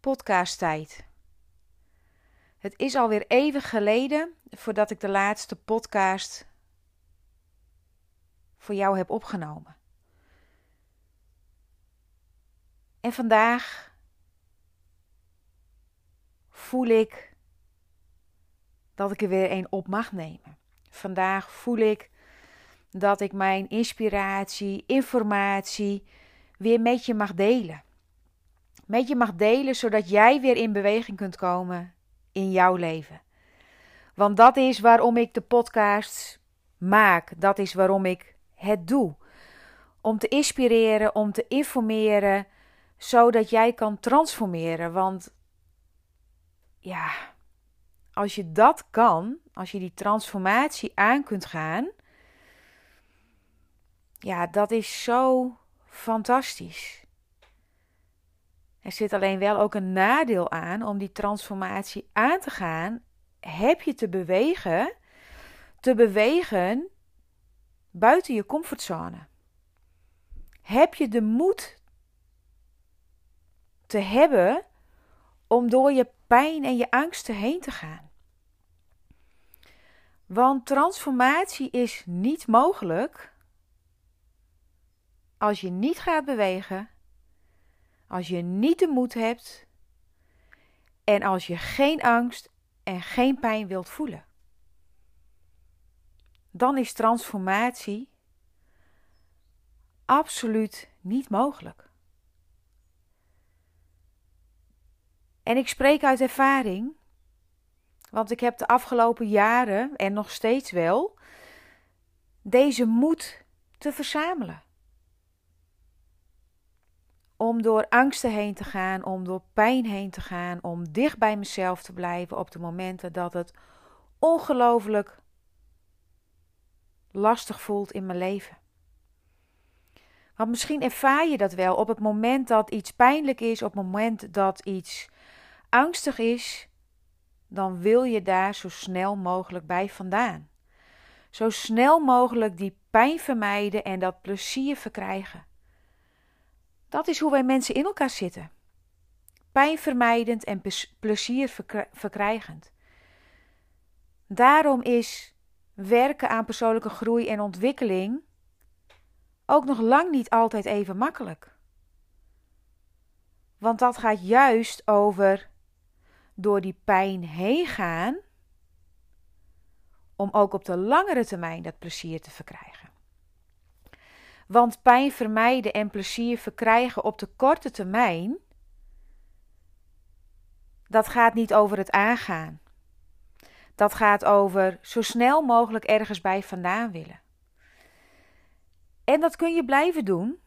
[0.00, 1.06] Podcasttijd.
[2.58, 6.46] Het is alweer even geleden voordat ik de laatste podcast
[8.58, 9.76] voor jou heb opgenomen.
[13.00, 13.94] En vandaag
[16.50, 17.36] voel ik
[18.94, 20.58] dat ik er weer een op mag nemen.
[20.90, 22.10] Vandaag voel ik
[22.90, 26.04] dat ik mijn inspiratie, informatie
[26.58, 27.84] weer met je mag delen.
[28.90, 31.94] Met je mag delen zodat jij weer in beweging kunt komen
[32.32, 33.20] in jouw leven.
[34.14, 36.40] Want dat is waarom ik de podcast
[36.78, 37.32] maak.
[37.36, 39.14] Dat is waarom ik het doe.
[40.00, 42.46] Om te inspireren, om te informeren,
[42.96, 44.92] zodat jij kan transformeren.
[44.92, 45.34] Want
[46.78, 47.10] ja,
[48.12, 51.90] als je dat kan, als je die transformatie aan kunt gaan,
[54.18, 56.99] ja, dat is zo fantastisch.
[58.80, 63.02] Er zit alleen wel ook een nadeel aan om die transformatie aan te gaan.
[63.40, 64.94] Heb je te bewegen,
[65.80, 66.88] te bewegen
[67.90, 69.26] buiten je comfortzone?
[70.62, 71.78] Heb je de moed
[73.86, 74.64] te hebben
[75.46, 78.10] om door je pijn en je angsten heen te gaan?
[80.26, 83.32] Want transformatie is niet mogelijk
[85.38, 86.88] als je niet gaat bewegen,
[88.10, 89.66] als je niet de moed hebt
[91.04, 92.50] en als je geen angst
[92.82, 94.24] en geen pijn wilt voelen.
[96.50, 98.08] Dan is transformatie
[100.04, 101.90] absoluut niet mogelijk.
[105.42, 106.96] En ik spreek uit ervaring,
[108.10, 111.18] want ik heb de afgelopen jaren en nog steeds wel
[112.42, 113.44] deze moed
[113.78, 114.62] te verzamelen
[117.40, 121.36] om door angsten heen te gaan, om door pijn heen te gaan, om dicht bij
[121.36, 123.52] mezelf te blijven op de momenten dat het
[124.18, 125.20] ongelooflijk
[127.10, 128.56] lastig voelt in mijn leven.
[130.36, 133.84] Want misschien ervaar je dat wel op het moment dat iets pijnlijk is, op het
[133.84, 135.08] moment dat iets
[135.68, 136.68] angstig is,
[137.48, 140.48] dan wil je daar zo snel mogelijk bij vandaan.
[141.30, 145.48] Zo snel mogelijk die pijn vermijden en dat plezier verkrijgen.
[146.90, 148.50] Dat is hoe wij mensen in elkaar zitten.
[149.52, 150.62] Pijnvermijdend en
[151.00, 151.48] plezier
[151.92, 152.72] verkrijgend.
[154.26, 155.34] Daarom is
[155.74, 158.20] werken aan persoonlijke groei en ontwikkeling
[159.46, 161.56] ook nog lang niet altijd even makkelijk.
[163.58, 165.50] Want dat gaat juist over
[166.34, 168.18] door die pijn heen gaan
[170.16, 172.89] om ook op de langere termijn dat plezier te verkrijgen.
[174.50, 178.36] Want pijn vermijden en plezier verkrijgen op de korte termijn,
[180.88, 182.60] dat gaat niet over het aangaan.
[183.74, 187.20] Dat gaat over zo snel mogelijk ergens bij vandaan willen.
[189.04, 190.38] En dat kun je blijven doen.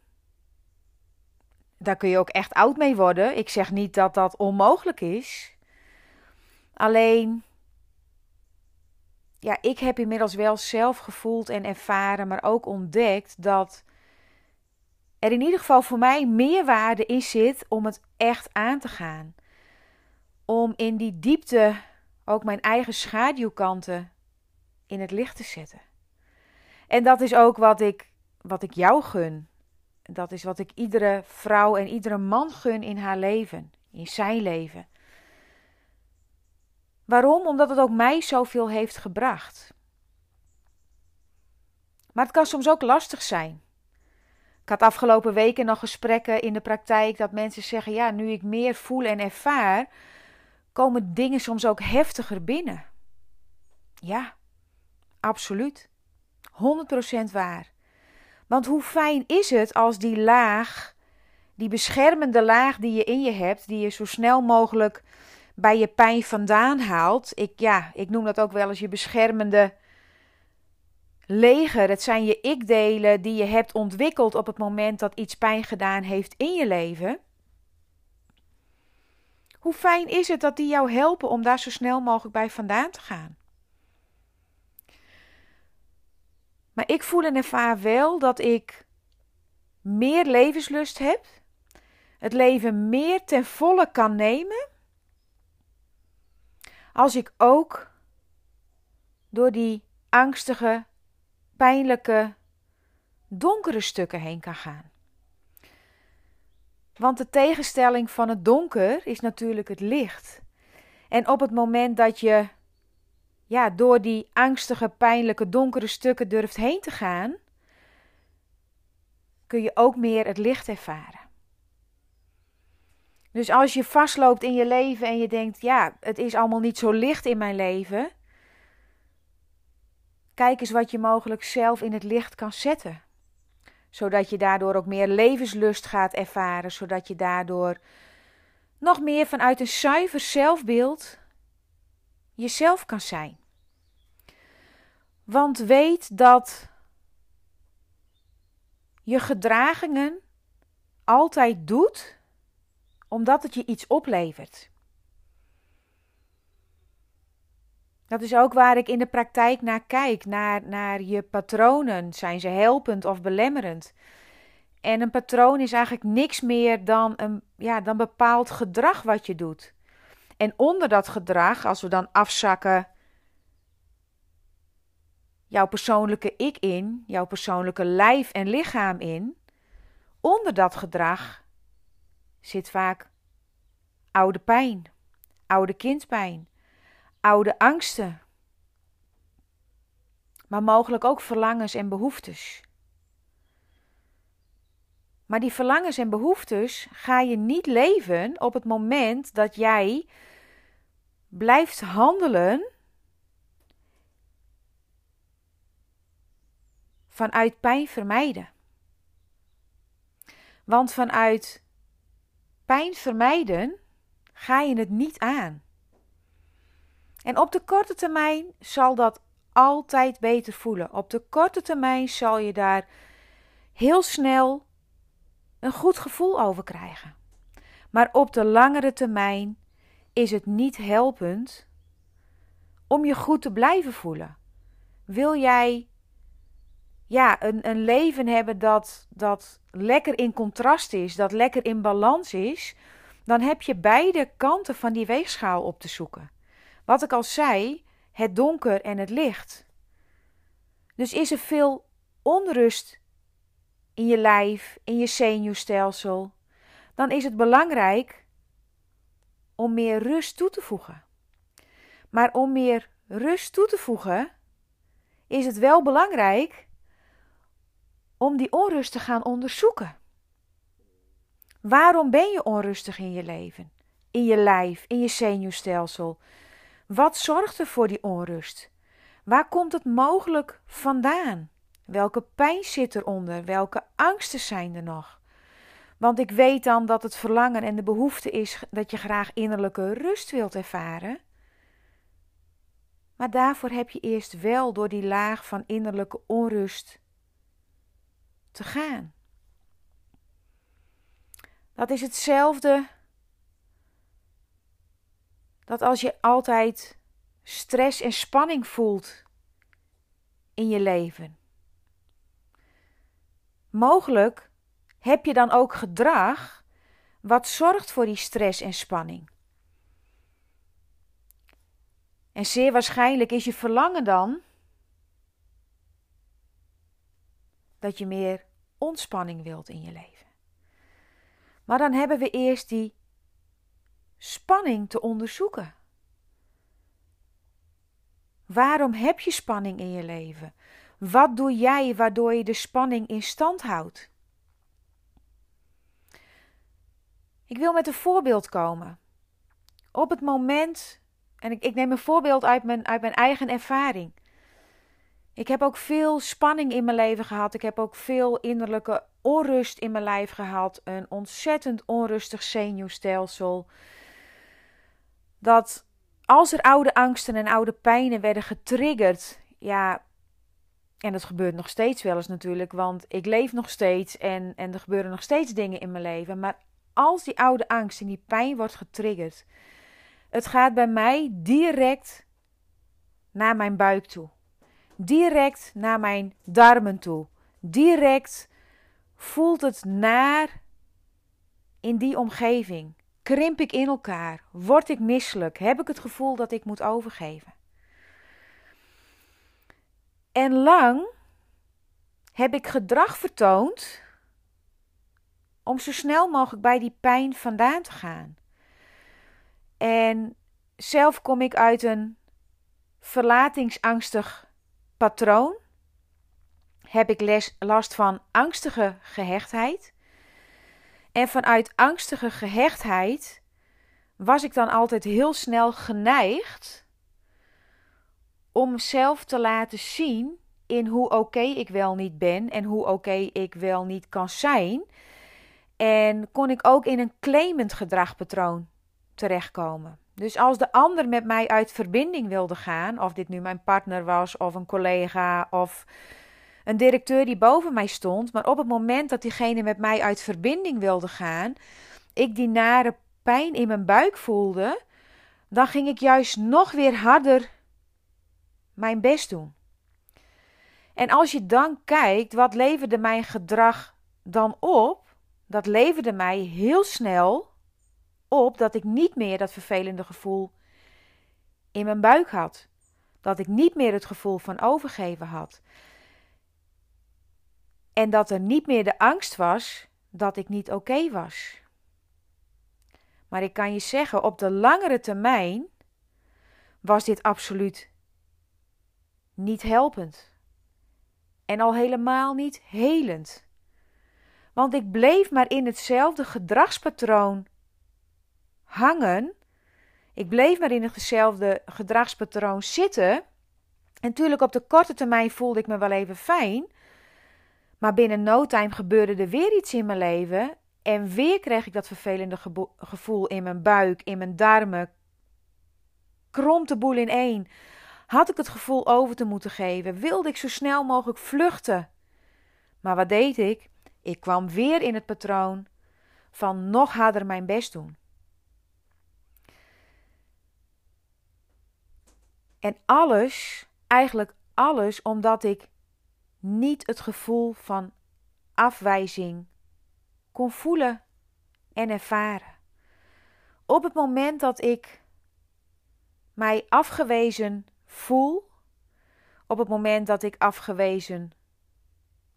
[1.78, 3.38] Daar kun je ook echt oud mee worden.
[3.38, 5.56] Ik zeg niet dat dat onmogelijk is.
[6.74, 7.44] Alleen,
[9.40, 13.84] ja, ik heb inmiddels wel zelf gevoeld en ervaren, maar ook ontdekt dat
[15.23, 18.88] er in ieder geval voor mij meer waarde in zit om het echt aan te
[18.88, 19.35] gaan.
[20.45, 21.75] Om in die diepte
[22.25, 24.12] ook mijn eigen schaduwkanten
[24.88, 25.81] in het licht te zetten.
[26.88, 28.09] En dat is ook wat ik,
[28.41, 29.47] wat ik jou gun.
[30.01, 34.42] Dat is wat ik iedere vrouw en iedere man gun in haar leven, in zijn
[34.42, 34.88] leven.
[37.06, 37.48] Waarom?
[37.48, 39.74] Omdat het ook mij zoveel heeft gebracht.
[42.13, 43.62] Maar het kan soms ook lastig zijn.
[44.63, 48.44] Ik had afgelopen weken nog gesprekken in de praktijk dat mensen zeggen: ja, nu ik
[48.44, 49.88] meer voel en ervaar,
[50.71, 52.86] komen dingen soms ook heftiger binnen.
[53.94, 54.33] Ja,
[55.19, 55.89] absoluut.
[56.51, 57.71] 100% waar.
[58.48, 60.95] Want hoe fijn is het als die laag,
[61.56, 65.04] die beschermende laag die je in je hebt, die je zo snel mogelijk
[65.56, 67.31] bij je pijn vandaan haalt.
[67.33, 69.74] Ik, ja, ik noem dat ook wel eens je beschermende
[71.25, 71.90] leger.
[71.90, 76.04] Het zijn je ik-delen die je hebt ontwikkeld op het moment dat iets pijn gedaan
[76.04, 77.20] heeft in je leven.
[79.60, 82.92] Hoe fijn is het dat die jou helpen om daar zo snel mogelijk bij vandaan
[82.92, 83.38] te gaan?
[86.74, 88.86] Maar ik voel en ervaar wel dat ik
[89.81, 91.25] meer levenslust heb,
[92.20, 94.68] het leven meer ten volle kan nemen,
[96.94, 97.92] als ik ook
[99.30, 100.86] door die angstige,
[101.63, 102.33] pijnlijke,
[103.27, 104.92] donkere stukken heen kan gaan.
[106.95, 110.42] Want de tegenstelling van het donker is natuurlijk het licht.
[111.10, 112.48] En op het moment dat je
[113.45, 117.36] ja, door die angstige, pijnlijke, donkere stukken durft heen te gaan,
[119.48, 121.30] kun je ook meer het licht ervaren.
[123.31, 126.77] Dus als je vastloopt in je leven en je denkt, ja, het is allemaal niet
[126.77, 128.10] zo licht in mijn leven,
[130.33, 133.01] kijk eens wat je mogelijk zelf in het licht kan zetten.
[133.89, 137.77] Zodat je daardoor ook meer levenslust gaat ervaren, zodat je daardoor
[138.77, 141.18] nog meer vanuit een zuiver zelfbeeld
[142.33, 143.38] jezelf kan zijn.
[145.24, 146.69] Want weet dat
[149.03, 150.19] je gedragingen
[151.03, 152.18] altijd doet
[153.07, 154.69] omdat het je iets oplevert.
[158.13, 162.13] Dat is ook waar ik in de praktijk naar kijk, naar, naar je patronen.
[162.13, 163.94] Zijn ze helpend of belemmerend?
[164.81, 169.36] En een patroon is eigenlijk niks meer dan een ja, dan bepaald gedrag wat je
[169.36, 169.74] doet.
[170.38, 172.88] En onder dat gedrag, als we dan afzakken
[175.48, 179.38] jouw persoonlijke ik in, jouw persoonlijke lijf en lichaam in,
[180.21, 181.44] onder dat gedrag
[182.42, 183.10] zit vaak
[184.12, 184.83] oude pijn,
[185.48, 186.48] oude kindpijn,
[187.24, 188.22] oude angsten,
[190.48, 192.62] maar mogelijk ook verlangens en behoeftes.
[195.25, 200.10] Maar die verlangens en behoeftes ga je niet leven op het moment dat jij
[201.28, 202.72] blijft handelen
[207.10, 208.50] vanuit pijn vermijden.
[210.64, 211.64] Want vanuit
[212.66, 213.80] pijn vermijden
[214.34, 215.64] ga je het niet aan.
[217.24, 219.22] En op de korte termijn zal dat
[219.52, 220.94] altijd beter voelen.
[220.94, 222.88] Op de korte termijn zal je daar
[223.74, 224.66] heel snel
[225.60, 227.16] een goed gevoel over krijgen.
[227.90, 229.58] Maar op de langere termijn
[230.14, 231.68] is het niet helpend
[232.88, 234.38] om je goed te blijven voelen.
[235.06, 235.88] Wil jij
[237.08, 242.34] ja, een, een leven hebben dat, dat lekker in contrast is, dat lekker in balans
[242.34, 242.75] is,
[243.25, 246.30] dan heb je beide kanten van die weegschaal op te zoeken.
[246.85, 249.65] Wat ik al zei, het donker en het licht.
[250.95, 251.85] Dus is er veel
[252.21, 253.00] onrust
[253.94, 256.31] in je lijf, in je zenuwstelsel,
[256.95, 258.25] dan is het belangrijk
[259.56, 261.03] om meer rust toe te voegen.
[262.09, 264.31] Maar om meer rust toe te voegen,
[265.27, 266.68] is het wel belangrijk
[268.18, 269.97] om die onrust te gaan onderzoeken.
[271.62, 273.71] Waarom ben je onrustig in je leven,
[274.12, 276.19] in je lijf, in je zenuwstelsel?
[276.88, 278.71] Wat zorgt er voor die onrust?
[279.24, 281.50] Waar komt het mogelijk vandaan?
[281.85, 283.44] Welke pijn zit eronder?
[283.45, 285.21] Welke angsten zijn er nog?
[285.97, 289.93] Want ik weet dan dat het verlangen en de behoefte is dat je graag innerlijke
[289.93, 291.19] rust wilt ervaren.
[293.15, 297.00] Maar daarvoor heb je eerst wel door die laag van innerlijke onrust
[298.51, 299.13] te gaan.
[301.75, 302.88] Dat is hetzelfde
[305.65, 306.98] dat als je altijd
[307.43, 309.24] stress en spanning voelt
[310.53, 311.38] in je leven.
[313.70, 314.51] Mogelijk
[315.00, 316.63] heb je dan ook gedrag
[317.22, 319.29] wat zorgt voor die stress en spanning.
[322.32, 324.41] En zeer waarschijnlijk is je verlangen dan
[327.79, 328.46] dat je meer
[328.77, 330.27] ontspanning wilt in je leven.
[331.65, 332.93] Maar dan hebben we eerst die
[334.24, 335.74] spanning te onderzoeken.
[338.46, 340.53] Waarom heb je spanning in je leven?
[340.98, 344.10] Wat doe jij waardoor je de spanning in stand houdt?
[347.46, 349.00] Ik wil met een voorbeeld komen.
[349.92, 351.01] Op het moment,
[351.39, 354.13] en ik, ik neem een voorbeeld uit mijn, uit mijn eigen ervaring.
[355.34, 357.53] Ik heb ook veel spanning in mijn leven gehad.
[357.53, 360.82] Ik heb ook veel innerlijke onrust in mijn lijf gehad.
[360.84, 363.68] Een ontzettend onrustig zenuwstelsel.
[365.43, 365.85] Dat
[366.25, 370.03] als er oude angsten en oude pijnen werden getriggerd, ja,
[370.97, 374.73] en dat gebeurt nog steeds wel eens natuurlijk, want ik leef nog steeds en, en
[374.73, 376.39] er gebeuren nog steeds dingen in mijn leven.
[376.39, 376.57] Maar
[376.93, 379.45] als die oude angst en die pijn wordt getriggerd,
[380.29, 382.25] het gaat bij mij direct
[383.31, 384.29] naar mijn buik toe.
[384.95, 387.27] Direct naar mijn darmen toe.
[387.59, 388.50] Direct
[389.15, 390.62] voelt het naar
[391.79, 392.93] in die omgeving.
[393.24, 394.44] Krimp ik in elkaar?
[394.51, 395.58] Word ik misselijk?
[395.58, 397.53] Heb ik het gevoel dat ik moet overgeven?
[400.32, 401.08] En lang
[402.32, 404.01] heb ik gedrag vertoond
[405.63, 408.38] om zo snel mogelijk bij die pijn vandaan te gaan.
[409.77, 410.36] En
[410.75, 412.18] zelf kom ik uit een
[413.00, 414.51] verlatingsangstig
[414.98, 415.58] patroon.
[416.82, 419.94] Heb ik last van angstige gehechtheid.
[421.13, 423.41] En vanuit angstige gehechtheid
[424.15, 426.86] was ik dan altijd heel snel geneigd
[428.51, 433.29] om mezelf te laten zien in hoe oké ik wel niet ben en hoe oké
[433.34, 434.84] ik wel niet kan zijn.
[435.77, 438.67] En kon ik ook in een claimend gedragpatroon
[439.15, 440.00] terechtkomen.
[440.15, 444.03] Dus als de ander met mij uit verbinding wilde gaan, of dit nu mijn partner
[444.03, 445.86] was, of een collega, of
[446.63, 450.22] een directeur die boven mij stond, maar op het moment dat diegene met mij uit
[450.22, 451.53] verbinding wilde gaan,
[452.13, 454.82] ik die nare pijn in mijn buik voelde,
[455.48, 457.50] dan ging ik juist nog weer harder
[458.74, 459.53] mijn best doen.
[460.93, 465.01] En als je dan kijkt, wat leverde mijn gedrag dan op?
[465.46, 467.51] Dat leverde mij heel snel
[468.27, 470.51] op dat ik niet meer dat vervelende gevoel
[471.72, 472.67] in mijn buik had.
[473.22, 475.62] Dat ik niet meer het gevoel van overgeven had.
[477.93, 481.62] En dat er niet meer de angst was dat ik niet oké was.
[483.27, 485.65] Maar ik kan je zeggen, op de langere termijn
[486.81, 487.89] was dit absoluut
[489.33, 490.31] niet helpend.
[491.45, 493.45] En al helemaal niet helend.
[494.53, 497.45] Want ik bleef maar in hetzelfde gedragspatroon
[498.63, 499.33] hangen.
[500.13, 503.12] Ik bleef maar in hetzelfde gedragspatroon zitten.
[503.12, 506.65] En natuurlijk op de korte termijn voelde ik me wel even fijn.
[507.84, 510.58] Maar binnen no time gebeurde er weer iets in mijn leven.
[510.82, 512.38] En weer kreeg ik dat vervelende
[512.78, 514.92] gevoel in mijn buik, in mijn darmen.
[516.32, 517.48] Kromp de boel in één.
[518.06, 519.96] Had ik het gevoel over te moeten geven?
[519.96, 521.90] Wilde ik zo snel mogelijk vluchten?
[522.80, 523.70] Maar wat deed ik?
[524.02, 525.66] Ik kwam weer in het patroon
[526.32, 527.98] van nog harder mijn best doen.
[532.60, 535.68] En alles, eigenlijk alles, omdat ik
[536.43, 537.91] niet het gevoel van
[538.53, 539.45] afwijzing
[540.31, 541.03] kon voelen
[541.73, 542.55] en ervaren.
[543.65, 545.01] Op het moment dat ik
[546.33, 548.51] mij afgewezen voel,
[549.47, 551.31] op het moment dat ik afgewezen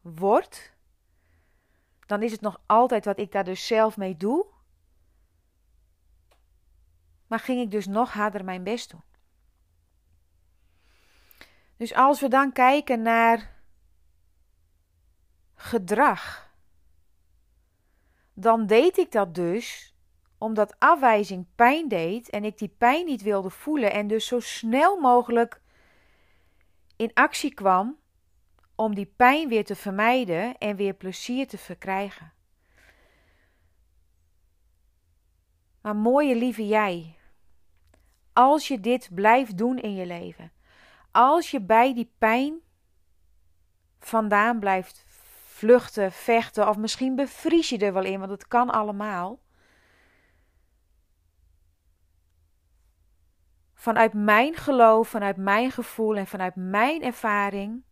[0.01, 0.73] word,
[2.07, 4.47] dan is het nog altijd wat ik daar dus zelf mee doe.
[7.27, 9.03] Maar ging ik dus nog harder mijn best doen.
[11.77, 13.56] Dus als we dan kijken naar
[15.57, 16.55] gedrag,
[18.33, 19.95] dan deed ik dat dus
[20.39, 25.01] omdat afwijzing pijn deed en ik die pijn niet wilde voelen en dus zo snel
[25.01, 25.61] mogelijk
[26.97, 27.99] in actie kwam
[28.75, 32.33] om die pijn weer te vermijden en weer plezier te verkrijgen.
[35.81, 37.17] Maar mooie lieve jij,
[38.33, 40.53] als je dit blijft doen in je leven,
[41.11, 42.61] als je bij die pijn
[43.99, 45.05] vandaan blijft
[45.57, 49.41] vluchten, vechten, of misschien bevries je er wel in, want het kan allemaal.
[53.75, 57.85] Vanuit mijn geloof, vanuit mijn gevoel en vanuit mijn ervaring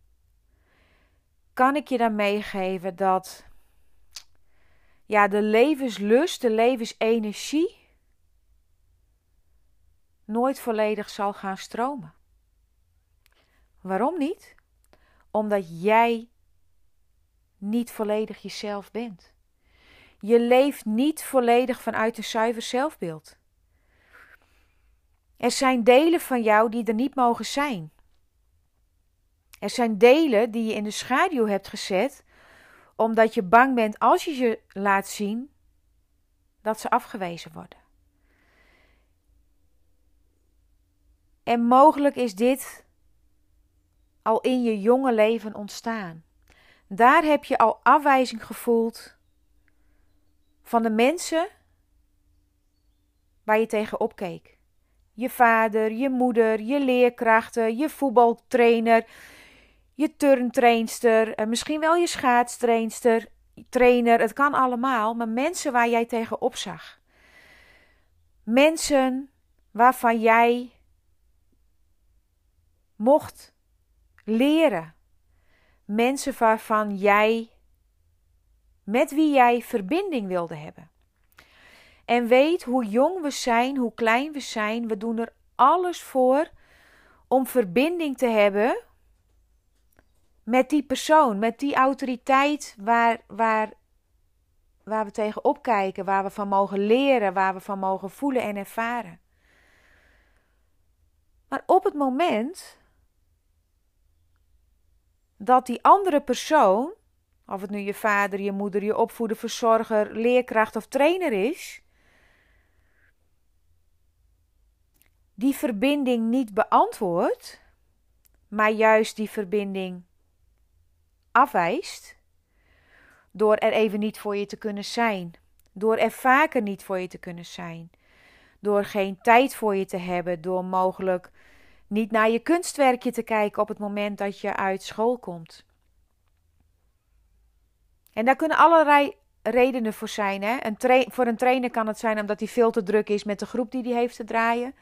[1.53, 3.45] kan ik je dan meegeven dat
[5.05, 7.77] ja, de levenslust, de levensenergie
[10.25, 12.13] nooit volledig zal gaan stromen.
[13.81, 14.55] Waarom niet?
[15.31, 16.29] Omdat jij
[17.65, 19.33] niet volledig jezelf bent.
[20.19, 23.37] Je leeft niet volledig vanuit een zuiver zelfbeeld.
[25.37, 27.91] Er zijn delen van jou die er niet mogen zijn.
[29.59, 32.23] Er zijn delen die je in de schaduw hebt gezet,
[32.95, 35.51] omdat je bang bent als je ze laat zien
[36.61, 37.79] dat ze afgewezen worden.
[41.43, 42.85] En mogelijk is dit
[44.21, 46.23] al in je jonge leven ontstaan.
[46.87, 49.15] Daar heb je al afwijzing gevoeld
[50.63, 51.47] van de mensen
[53.43, 54.57] waar je tegen opkeek.
[55.13, 59.05] Je vader, je moeder, je leerkrachten, je voetbaltrainer,
[59.93, 63.27] je turntrainster, en misschien wel je schaatstrainster.
[63.69, 66.99] trainer, het kan allemaal, maar mensen waar jij tegen opzag.
[68.43, 69.29] Mensen
[69.71, 70.71] waarvan jij
[72.95, 73.53] mocht
[74.23, 74.94] leren.
[75.85, 77.49] Mensen waarvan jij,
[78.83, 80.89] met wie jij verbinding wilde hebben.
[82.05, 84.87] En weet hoe jong we zijn, hoe klein we zijn.
[84.87, 86.49] We doen er alles voor
[87.27, 88.83] om verbinding te hebben
[90.43, 93.73] met die persoon, met die autoriteit waar, waar,
[94.83, 98.55] waar we tegen opkijken, waar we van mogen leren, waar we van mogen voelen en
[98.55, 99.19] ervaren.
[101.47, 102.79] Maar op het moment
[105.45, 106.93] dat die andere persoon,
[107.47, 111.81] of het nu je vader, je moeder, je opvoeder, verzorger, leerkracht of trainer is,
[115.33, 117.61] die verbinding niet beantwoordt,
[118.47, 120.03] maar juist die verbinding
[121.31, 122.17] afwijst,
[123.31, 125.33] door er even niet voor je te kunnen zijn,
[125.71, 127.89] door er vaker niet voor je te kunnen zijn,
[128.59, 131.31] door geen tijd voor je te hebben, door mogelijk
[131.87, 135.65] niet naar je kunstwerkje te kijken op het moment dat je uit school komt.
[138.13, 140.43] En daar kunnen allerlei redenen voor zijn.
[140.43, 140.57] Hè?
[140.59, 143.45] Een voor een trainer kan het zijn omdat hij veel te druk is met de
[143.45, 144.73] groep die hij heeft te draaien.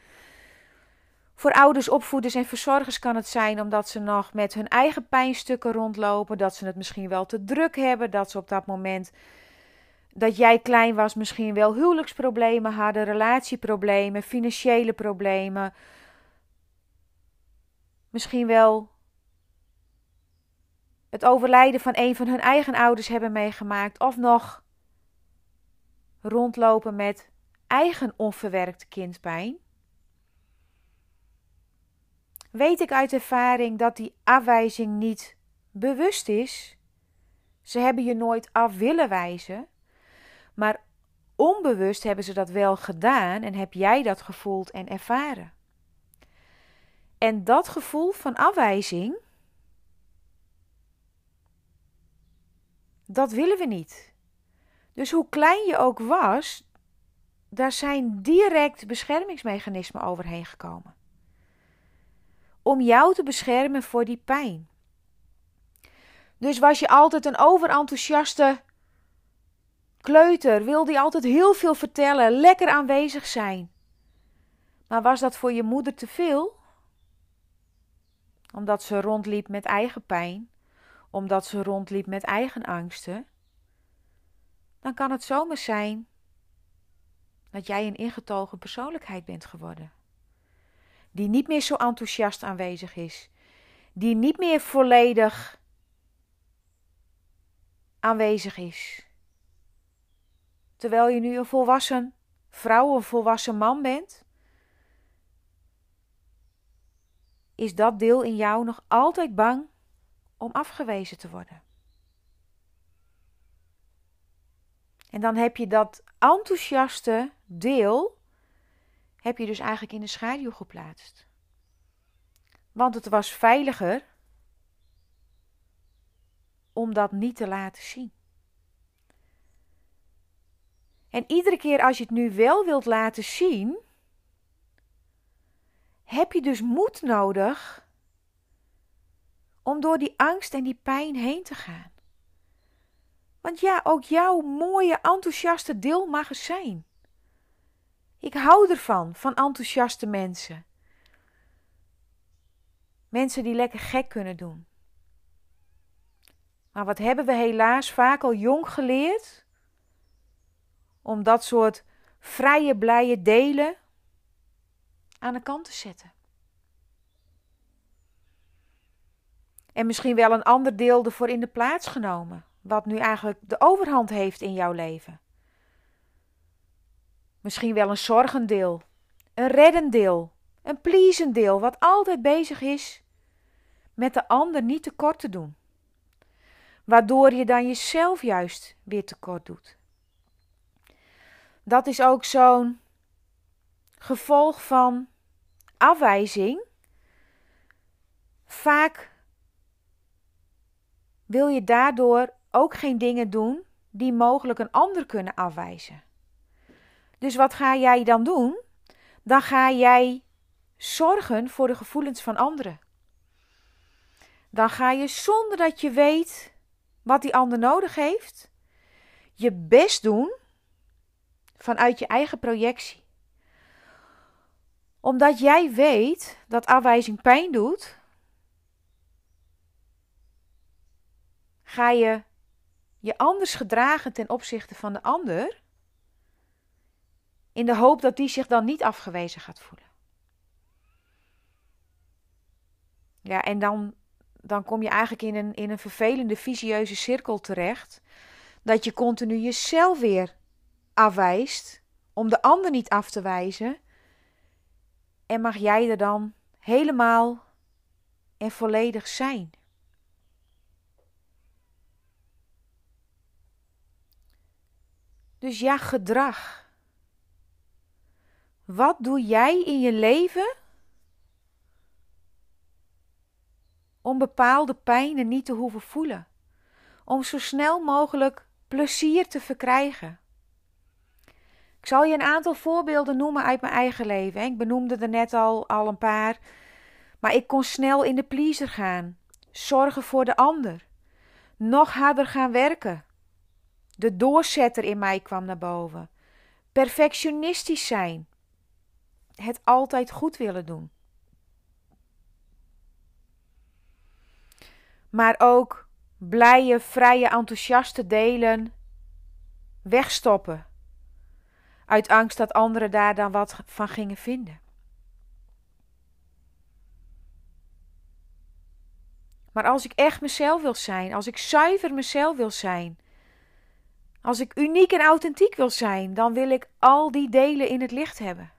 [1.34, 5.72] Voor ouders, opvoeders en verzorgers kan het zijn omdat ze nog met hun eigen pijnstukken
[5.72, 9.12] rondlopen, dat ze het misschien wel te druk hebben, dat ze op dat moment
[10.12, 15.72] dat jij klein was misschien wel huwelijksproblemen hadden, relatieproblemen, financiële problemen,
[18.14, 18.90] misschien wel
[21.10, 24.62] het overlijden van een van hun eigen ouders hebben meegemaakt of nog
[26.20, 27.30] rondlopen met
[27.66, 29.58] eigen onverwerkte kindpijn
[32.50, 35.36] weet ik uit ervaring dat die afwijzing niet
[35.70, 36.76] bewust is.
[37.62, 39.66] Ze hebben je nooit af willen wijzen,
[40.54, 40.84] maar
[41.36, 45.52] onbewust hebben ze dat wel gedaan en heb jij dat gevoeld en ervaren.
[47.24, 49.16] En dat gevoel van afwijzing,
[53.06, 54.12] dat willen we niet.
[54.92, 56.64] Dus hoe klein je ook was,
[57.48, 60.94] daar zijn direct beschermingsmechanismen overheen gekomen
[62.62, 64.68] om jou te beschermen voor die pijn.
[66.38, 68.60] Dus was je altijd een overenthousiaste
[70.00, 73.72] kleuter, wilde je altijd heel veel vertellen, lekker aanwezig zijn.
[74.86, 76.62] Maar was dat voor je moeder te veel?
[78.54, 80.50] Omdat ze rondliep met eigen pijn,
[81.10, 83.26] omdat ze rondliep met eigen angsten,
[84.80, 86.06] dan kan het zomaar zijn
[87.50, 89.92] dat jij een ingetogen persoonlijkheid bent geworden
[91.14, 93.30] die niet meer zo enthousiast aanwezig is,
[93.92, 95.60] die niet meer volledig
[98.00, 99.06] aanwezig is.
[100.76, 102.14] Terwijl je nu een volwassen
[102.50, 104.23] vrouw of volwassen man bent,
[107.54, 109.66] is dat deel in jou nog altijd bang
[110.38, 111.62] om afgewezen te worden.
[115.10, 118.18] En dan heb je dat enthousiaste deel
[119.16, 121.26] heb je dus eigenlijk in de schaduw geplaatst.
[122.72, 124.06] Want het was veiliger
[126.72, 128.12] om dat niet te laten zien.
[131.10, 133.78] En iedere keer als je het nu wel wilt laten zien,
[136.14, 137.88] heb je dus moed nodig
[139.62, 141.92] om door die angst en die pijn heen te gaan.
[143.40, 146.86] Want ja, ook jouw mooie, enthousiaste deel mag er zijn.
[148.18, 150.66] Ik hou ervan, van enthousiaste mensen.
[153.08, 154.66] Mensen die lekker gek kunnen doen.
[156.72, 159.46] Maar wat hebben we helaas vaak al jong geleerd?
[161.02, 161.84] Om dat soort
[162.18, 163.76] vrije, blije delen
[165.24, 166.12] aan de kant te zetten.
[169.72, 173.60] En misschien wel een ander deel ervoor in de plaats genomen, wat nu eigenlijk de
[173.60, 175.20] overhand heeft in jouw leven.
[177.40, 178.82] Misschien wel een zorgendeel,
[179.34, 180.32] een reddendeel,
[180.62, 183.02] een pleasendeel, wat altijd bezig is
[183.94, 185.56] met de ander niet tekort te doen.
[186.84, 189.76] Waardoor je dan jezelf juist weer tekort doet.
[191.62, 192.80] Dat is ook zo'n
[193.98, 195.08] gevolg van
[195.84, 196.64] afwijzing.
[198.46, 199.10] Vaak
[201.26, 206.02] wil je daardoor ook geen dingen doen die mogelijk een ander kunnen afwijzen.
[207.18, 208.60] Dus wat ga jij dan doen?
[209.22, 210.22] Dan ga jij
[210.76, 212.80] zorgen voor de gevoelens van anderen.
[214.50, 216.54] Dan ga je zonder dat je weet
[217.02, 218.50] wat die ander nodig heeft,
[219.34, 220.34] je best doen
[221.56, 223.03] vanuit je eigen projectie.
[225.04, 227.98] Omdat jij weet dat afwijzing pijn doet,
[231.62, 232.22] ga je
[232.98, 235.62] je anders gedragen ten opzichte van de ander,
[237.52, 239.88] in de hoop dat die zich dan niet afgewezen gaat voelen.
[243.20, 243.94] Ja, en dan,
[244.40, 248.00] dan kom je eigenlijk in een, in een vervelende, visieuze cirkel terecht.
[248.62, 250.36] Dat je continu jezelf weer
[250.94, 253.82] afwijst om de ander niet af te wijzen.
[255.34, 257.44] En mag jij er dan helemaal
[258.36, 259.50] en volledig zijn.
[265.38, 266.68] Dus ja, gedrag.
[268.64, 270.56] Wat doe jij in je leven
[274.02, 276.26] om bepaalde pijnen niet te hoeven voelen?
[277.04, 280.18] Om zo snel mogelijk plezier te verkrijgen.
[281.84, 284.42] Ik zal je een aantal voorbeelden noemen uit mijn eigen leven.
[284.42, 286.38] Ik benoemde er net al, al een paar.
[287.20, 289.18] Maar ik kon snel in de pleaser gaan.
[289.50, 290.86] Zorgen voor de ander.
[291.56, 293.04] Nog harder gaan werken.
[293.96, 296.10] De doorzetter in mij kwam naar boven.
[296.72, 298.28] Perfectionistisch zijn.
[299.34, 300.90] Het altijd goed willen doen.
[305.10, 308.72] Maar ook blije, vrije, enthousiaste delen
[309.82, 310.72] wegstoppen.
[311.86, 314.60] Uit angst dat anderen daar dan wat van gingen vinden.
[319.52, 322.98] Maar als ik echt mezelf wil zijn, als ik zuiver mezelf wil zijn,
[324.20, 327.90] als ik uniek en authentiek wil zijn, dan wil ik al die delen in het
[327.90, 328.52] licht hebben.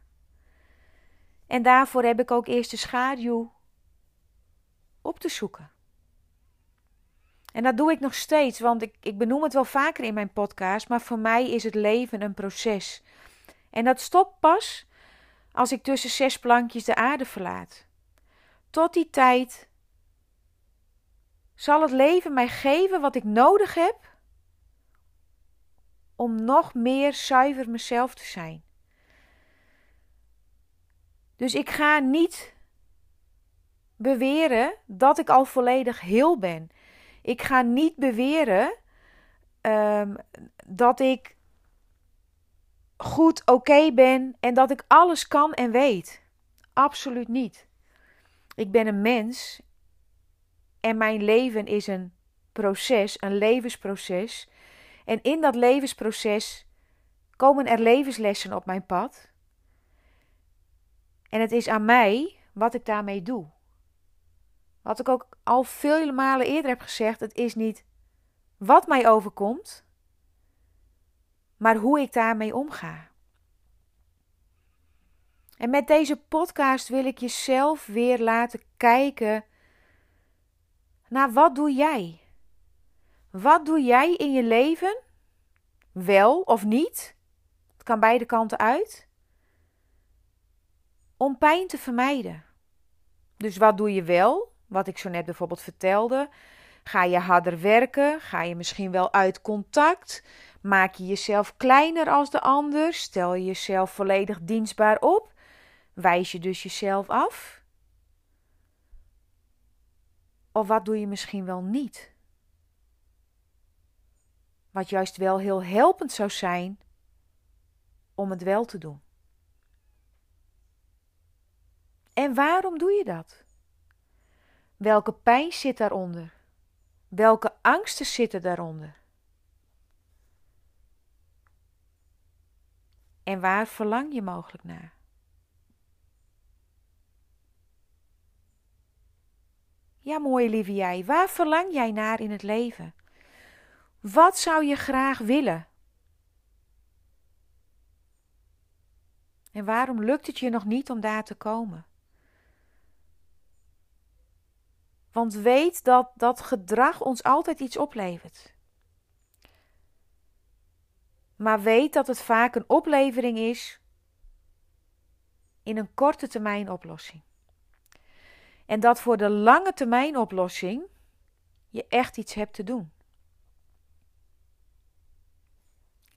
[1.47, 3.53] En daarvoor heb ik ook eerst de schaduw
[5.01, 5.74] op te zoeken.
[7.55, 10.33] En dat doe ik nog steeds, want ik, ik benoem het wel vaker in mijn
[10.33, 13.03] podcast, maar voor mij is het leven een proces.
[13.69, 14.87] En dat stopt pas
[15.51, 17.85] als ik tussen zes plankjes de aarde verlaat.
[18.69, 19.67] Tot die tijd
[21.53, 23.97] zal het leven mij geven wat ik nodig heb
[26.15, 28.63] om nog meer zuiver mezelf te zijn.
[31.35, 32.53] Dus ik ga niet
[33.95, 36.69] beweren dat ik al volledig heel ben.
[37.25, 38.75] Ik ga niet beweren
[39.61, 40.15] um,
[40.65, 41.35] dat ik
[42.97, 46.21] goed oké ben en dat ik alles kan en weet.
[46.73, 47.67] Absoluut niet.
[48.55, 49.61] Ik ben een mens
[50.79, 52.13] en mijn leven is een
[52.51, 54.49] proces, een levensproces.
[55.05, 56.67] En in dat levensproces
[57.35, 59.31] komen er levenslessen op mijn pad.
[61.29, 63.54] En het is aan mij wat ik daarmee doe.
[64.85, 67.85] Wat ik ook al vele malen eerder heb gezegd: het is niet
[68.57, 69.85] wat mij overkomt,
[71.57, 73.09] maar hoe ik daarmee omga.
[75.57, 79.45] En met deze podcast wil ik jezelf weer laten kijken
[81.09, 82.21] naar wat doe jij?
[83.31, 85.01] Wat doe jij in je leven?
[85.91, 87.15] Wel of niet?
[87.73, 89.07] Het kan beide kanten uit.
[91.17, 92.45] Om pijn te vermijden.
[93.37, 94.53] Dus wat doe je wel?
[94.75, 96.29] Wat ik zo net bijvoorbeeld vertelde.
[96.83, 98.21] Ga je harder werken?
[98.21, 100.23] Ga je misschien wel uit contact?
[100.61, 102.93] Maak je jezelf kleiner als de ander?
[102.93, 105.33] Stel je jezelf volledig dienstbaar op?
[105.93, 107.63] Wijs je dus jezelf af?
[110.51, 112.13] Of wat doe je misschien wel niet?
[114.71, 116.79] Wat juist wel heel helpend zou zijn
[118.15, 119.01] om het wel te doen.
[122.13, 123.44] En waarom doe je dat?
[124.77, 126.33] Welke pijn zit daaronder?
[127.07, 128.97] Welke angsten zitten daaronder?
[133.23, 134.93] En waar verlang je mogelijk naar?
[139.99, 142.93] Ja, mooie lieve jij, waar verlang jij naar in het leven?
[143.99, 145.67] Wat zou je graag willen?
[149.51, 151.85] En waarom lukt het je nog niet om daar te komen?
[155.15, 158.53] Want weet dat dat gedrag ons altijd iets oplevert.
[161.35, 163.79] Maar weet dat het vaak een oplevering is
[165.63, 167.21] in een korte termijn oplossing.
[168.65, 170.83] En dat voor de lange termijn oplossing
[171.69, 172.91] je echt iets hebt te doen.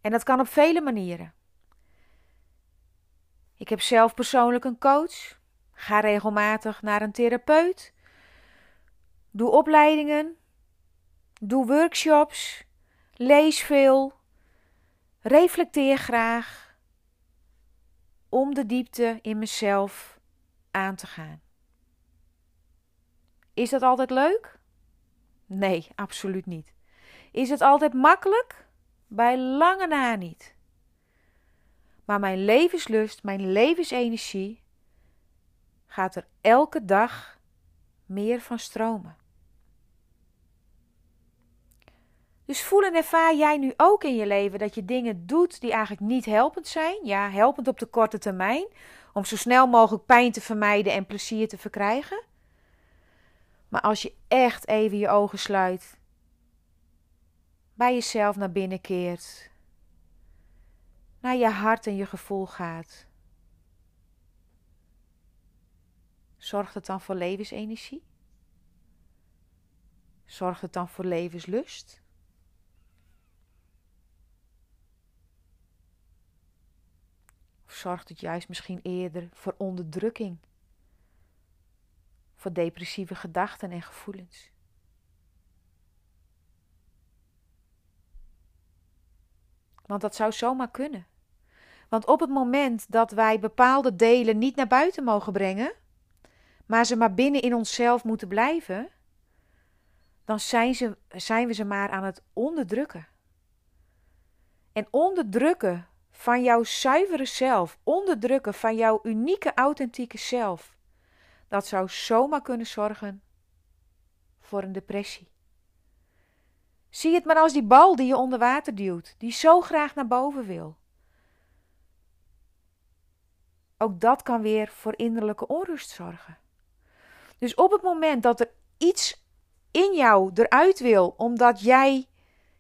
[0.01, 1.35] En dat kan op vele manieren.
[3.57, 5.41] Ik heb zelf persoonlijk een coach.
[5.73, 7.97] Ga regelmatig naar een therapeut.
[9.31, 10.37] Doe opleidingen.
[11.41, 12.65] Doe workshops.
[13.13, 14.17] Lees veel.
[15.21, 16.77] reflecteer graag
[18.29, 20.19] om de diepte in mezelf
[20.71, 21.41] aan te gaan.
[23.55, 24.59] Is dat altijd leuk?
[25.47, 26.73] Nee, absoluut niet.
[27.33, 28.67] Is het altijd makkelijk?
[29.07, 30.55] Bij lange na niet.
[32.05, 34.63] Maar mijn levenslust, mijn levensenergie
[35.87, 37.38] gaat er elke dag
[38.09, 39.17] meer van stromen.
[42.45, 45.71] Dus voel en ervaar jij nu ook in je leven dat je dingen doet die
[45.71, 46.99] eigenlijk niet helpend zijn?
[47.03, 48.67] Ja, helpend op de korte termijn,
[49.13, 52.25] om zo snel mogelijk pijn te vermijden en plezier te verkrijgen.
[53.69, 55.99] Maar als je echt even je ogen sluit,
[57.75, 59.51] bij jezelf naar binnen keert,
[61.21, 63.07] naar je hart en je gevoel gaat,
[66.49, 68.03] zorgt het dan voor levensenergie?
[70.25, 72.03] Zorgt het dan voor levenslust?
[77.67, 80.39] Of zorgt het juist misschien eerder voor onderdrukking?
[82.35, 84.51] Voor depressieve gedachten en gevoelens?
[89.87, 91.07] Want dat zou zomaar kunnen.
[91.89, 95.75] Want op het moment dat wij bepaalde delen niet naar buiten mogen brengen,
[96.69, 98.89] maar ze maar binnen in onszelf moeten blijven,
[100.25, 103.07] dan zijn, ze, zijn we ze maar aan het onderdrukken.
[104.73, 110.77] En onderdrukken van jouw zuivere zelf, onderdrukken van jouw unieke, authentieke zelf,
[111.49, 113.23] dat zou zomaar kunnen zorgen
[114.41, 115.29] voor een depressie.
[116.91, 120.07] Zie het maar als die bal die je onder water duwt, die zo graag naar
[120.07, 120.77] boven wil.
[123.79, 126.39] Ook dat kan weer voor innerlijke onrust zorgen.
[127.39, 129.25] Dus op het moment dat er iets
[129.71, 132.07] in jou eruit wil, omdat jij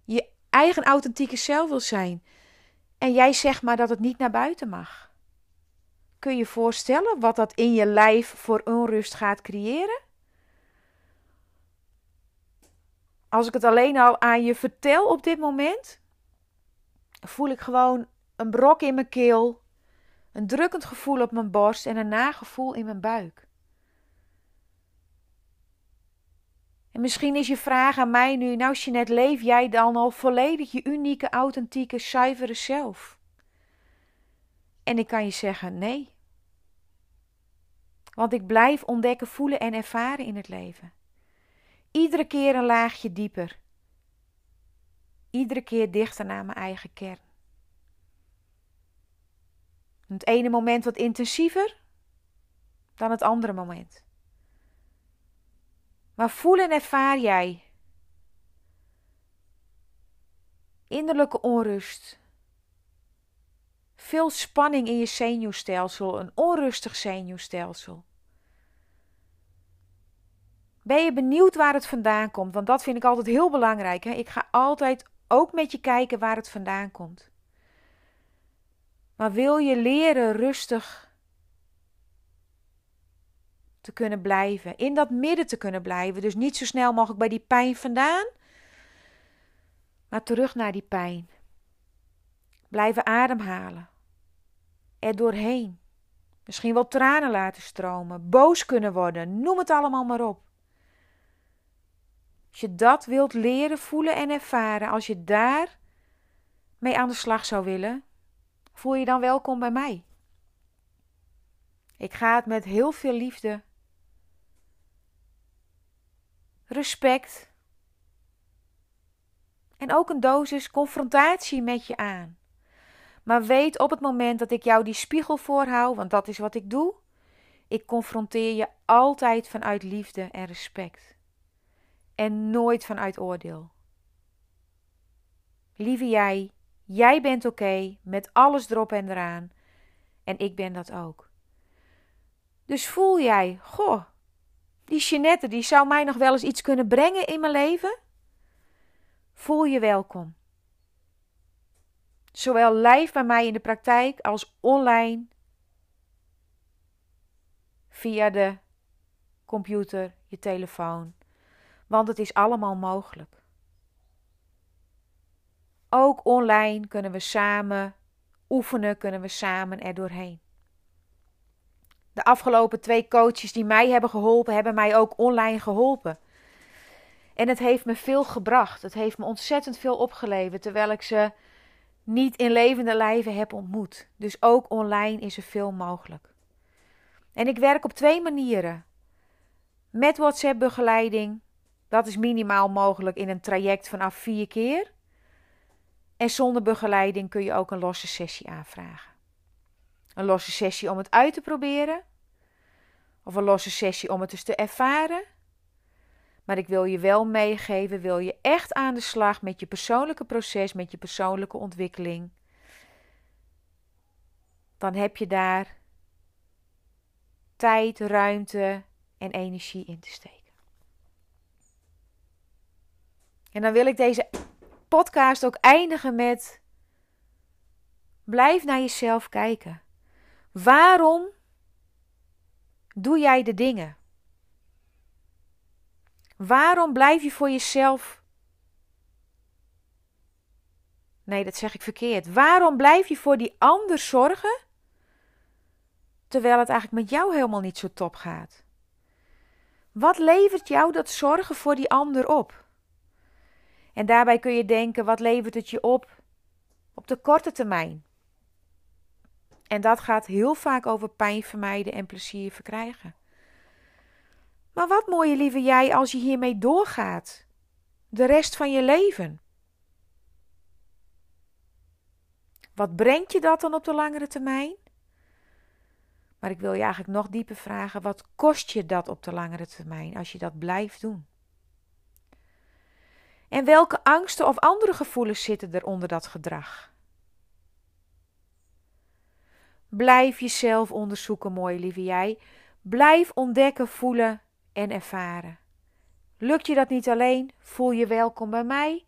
[0.04, 2.22] je eigen authentieke zelf wil zijn,
[2.98, 5.10] en jij zegt maar dat het niet naar buiten mag.
[6.18, 10.00] Kun je voorstellen wat dat in je lijf voor onrust gaat creëren?
[13.28, 16.00] Als ik het alleen al aan je vertel op dit moment,
[17.26, 19.62] voel ik gewoon een brok in mijn keel,
[20.32, 23.47] een drukkend gevoel op mijn borst en een nagevoel in mijn buik.
[26.98, 30.72] En misschien is je vraag aan mij nu, nou Jeanette, leef jij dan al volledig
[30.72, 33.18] je unieke, authentieke, zuivere zelf?
[34.82, 36.10] En ik kan je zeggen, nee.
[38.14, 40.92] Want ik blijf ontdekken, voelen en ervaren in het leven.
[41.90, 43.58] Iedere keer een laagje dieper.
[45.30, 47.20] Iedere keer dichter naar mijn eigen kern.
[50.06, 51.76] Het ene moment wat intensiever
[52.94, 54.06] dan het andere moment.
[56.18, 57.62] Maar voel en ervaar jij
[60.86, 62.18] innerlijke onrust,
[63.96, 68.04] veel spanning in je zenuwstelsel, een onrustig zenuwstelsel.
[70.82, 72.54] Ben je benieuwd waar het vandaan komt?
[72.54, 74.04] Want dat vind ik altijd heel belangrijk.
[74.04, 74.10] Hè?
[74.10, 77.30] Ik ga altijd ook met je kijken waar het vandaan komt.
[79.16, 81.07] Maar wil je leren rustig
[83.88, 87.28] te kunnen blijven, in dat midden te kunnen blijven, dus niet zo snel mogelijk bij
[87.28, 88.26] die pijn vandaan,
[90.08, 91.30] maar terug naar die pijn.
[92.68, 93.88] Blijven ademhalen.
[94.98, 95.78] Er doorheen.
[96.44, 100.42] Misschien wel tranen laten stromen, boos kunnen worden, noem het allemaal maar op.
[102.50, 105.78] Als je dat wilt leren, voelen en ervaren, als je daar
[106.78, 108.04] mee aan de slag zou willen,
[108.72, 110.04] voel je dan welkom bij mij.
[111.96, 113.66] Ik ga het met heel veel liefde,
[116.68, 117.52] respect
[119.76, 122.38] en ook een dosis confrontatie met je aan.
[123.22, 126.54] Maar weet op het moment dat ik jou die spiegel voorhoud, want dat is wat
[126.54, 126.94] ik doe,
[127.68, 131.16] ik confronteer je altijd vanuit liefde en respect
[132.14, 133.70] en nooit vanuit oordeel.
[135.76, 136.52] Lieve jij,
[136.84, 139.52] jij bent oké met alles erop en eraan
[140.24, 141.30] en ik ben dat ook.
[142.64, 144.04] Dus voel jij, goh,
[144.88, 147.98] die Jeanette die zou mij nog wel eens iets kunnen brengen in mijn leven?
[149.34, 150.36] Voel je welkom.
[152.32, 155.26] Zowel live bij mij in de praktijk als online
[157.88, 158.56] via de
[159.44, 161.14] computer, je telefoon
[161.88, 163.42] want het is allemaal mogelijk.
[165.88, 167.94] Ook online kunnen we samen
[168.48, 170.40] oefenen, kunnen we samen er doorheen.
[172.18, 176.18] De afgelopen twee coaches die mij hebben geholpen, hebben mij ook online geholpen.
[177.34, 178.82] En het heeft me veel gebracht.
[178.82, 180.62] Het heeft me ontzettend veel opgeleverd.
[180.62, 181.32] Terwijl ik ze
[182.04, 184.08] niet in levende lijven heb ontmoet.
[184.16, 186.28] Dus ook online is er veel mogelijk.
[187.32, 188.84] En ik werk op twee manieren.
[189.90, 191.40] Met WhatsApp-begeleiding,
[191.88, 194.92] dat is minimaal mogelijk in een traject vanaf vier keer.
[196.16, 199.12] En zonder begeleiding kun je ook een losse sessie aanvragen.
[200.14, 202.04] Een losse sessie om het uit te proberen,
[203.28, 205.24] of een losse sessie om het dus te ervaren.
[206.44, 210.24] Maar ik wil je wel meegeven, wil je echt aan de slag met je persoonlijke
[210.24, 212.30] proces, met je persoonlijke ontwikkeling,
[214.78, 215.76] dan heb je daar
[217.56, 218.82] tijd, ruimte
[219.18, 220.52] en energie in te steken.
[223.52, 224.28] En dan wil ik deze
[224.88, 226.60] podcast ook eindigen met:
[228.24, 229.82] blijf naar jezelf kijken.
[230.52, 231.36] Waarom
[233.02, 233.96] doe jij de dingen?
[236.36, 238.22] Waarom blijf je voor jezelf.
[241.24, 242.32] Nee, dat zeg ik verkeerd.
[242.32, 244.58] Waarom blijf je voor die ander zorgen
[246.28, 248.62] terwijl het eigenlijk met jou helemaal niet zo top gaat?
[249.92, 252.64] Wat levert jou dat zorgen voor die ander op?
[253.92, 256.22] En daarbij kun je denken: wat levert het je op
[256.94, 258.04] op de korte termijn?
[259.68, 263.14] En dat gaat heel vaak over pijn vermijden en plezier verkrijgen.
[264.72, 267.46] Maar wat mooie lieve jij als je hiermee doorgaat,
[268.08, 269.40] de rest van je leven?
[272.74, 274.74] Wat brengt je dat dan op de langere termijn?
[276.38, 279.66] Maar ik wil je eigenlijk nog dieper vragen: wat kost je dat op de langere
[279.66, 281.26] termijn als je dat blijft doen?
[283.48, 286.92] En welke angsten of andere gevoelens zitten er onder dat gedrag?
[289.88, 292.38] Blijf jezelf onderzoeken, mooie lieve jij.
[292.82, 295.58] Blijf ontdekken, voelen en ervaren.
[296.38, 299.04] Lukt je dat niet alleen, voel je welkom bij mij.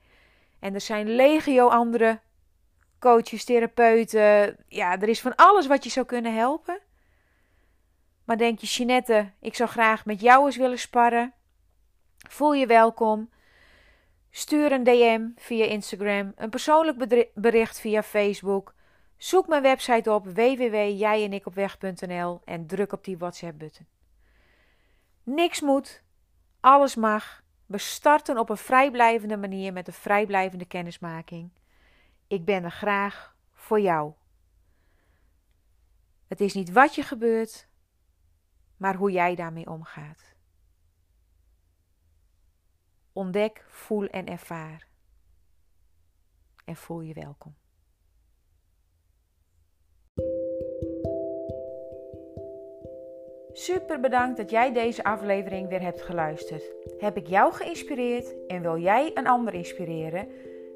[0.58, 2.20] En er zijn legio andere
[2.98, 4.56] coaches, therapeuten.
[4.68, 6.80] Ja, er is van alles wat je zou kunnen helpen.
[8.24, 11.34] Maar denk je, Jeanette, ik zou graag met jou eens willen sparren?
[12.28, 13.30] Voel je welkom.
[14.30, 18.74] Stuur een DM via Instagram, een persoonlijk bericht via Facebook.
[19.20, 23.86] Zoek mijn website op www.jijenikopweg.nl en druk op die WhatsApp-button.
[25.22, 26.02] Niks moet,
[26.60, 27.42] alles mag.
[27.66, 31.50] We starten op een vrijblijvende manier met een vrijblijvende kennismaking.
[32.26, 34.12] Ik ben er graag voor jou.
[36.26, 37.68] Het is niet wat je gebeurt,
[38.76, 40.34] maar hoe jij daarmee omgaat.
[43.12, 44.86] Ontdek, voel en ervaar.
[46.64, 47.59] En voel je welkom.
[53.52, 56.62] Super bedankt dat jij deze aflevering weer hebt geluisterd.
[56.98, 60.28] Heb ik jou geïnspireerd en wil jij een ander inspireren?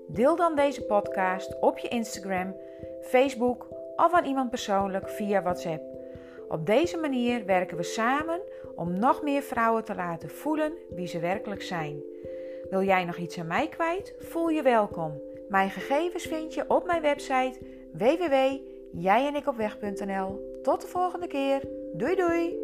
[0.08, 2.56] Deel dan deze podcast op je Instagram,
[3.00, 5.82] Facebook of aan iemand persoonlijk via WhatsApp.
[6.48, 8.40] Op deze manier werken we samen
[8.74, 12.02] om nog meer vrouwen te laten voelen wie ze werkelijk zijn.
[12.70, 14.14] Wil jij nog iets aan mij kwijt?
[14.18, 15.20] Voel je welkom.
[15.48, 17.58] Mijn gegevens vind je op mijn website
[17.92, 20.58] www.jijenikopweg.nl.
[20.62, 21.60] Tot de volgende keer.
[21.92, 22.63] Doei doei!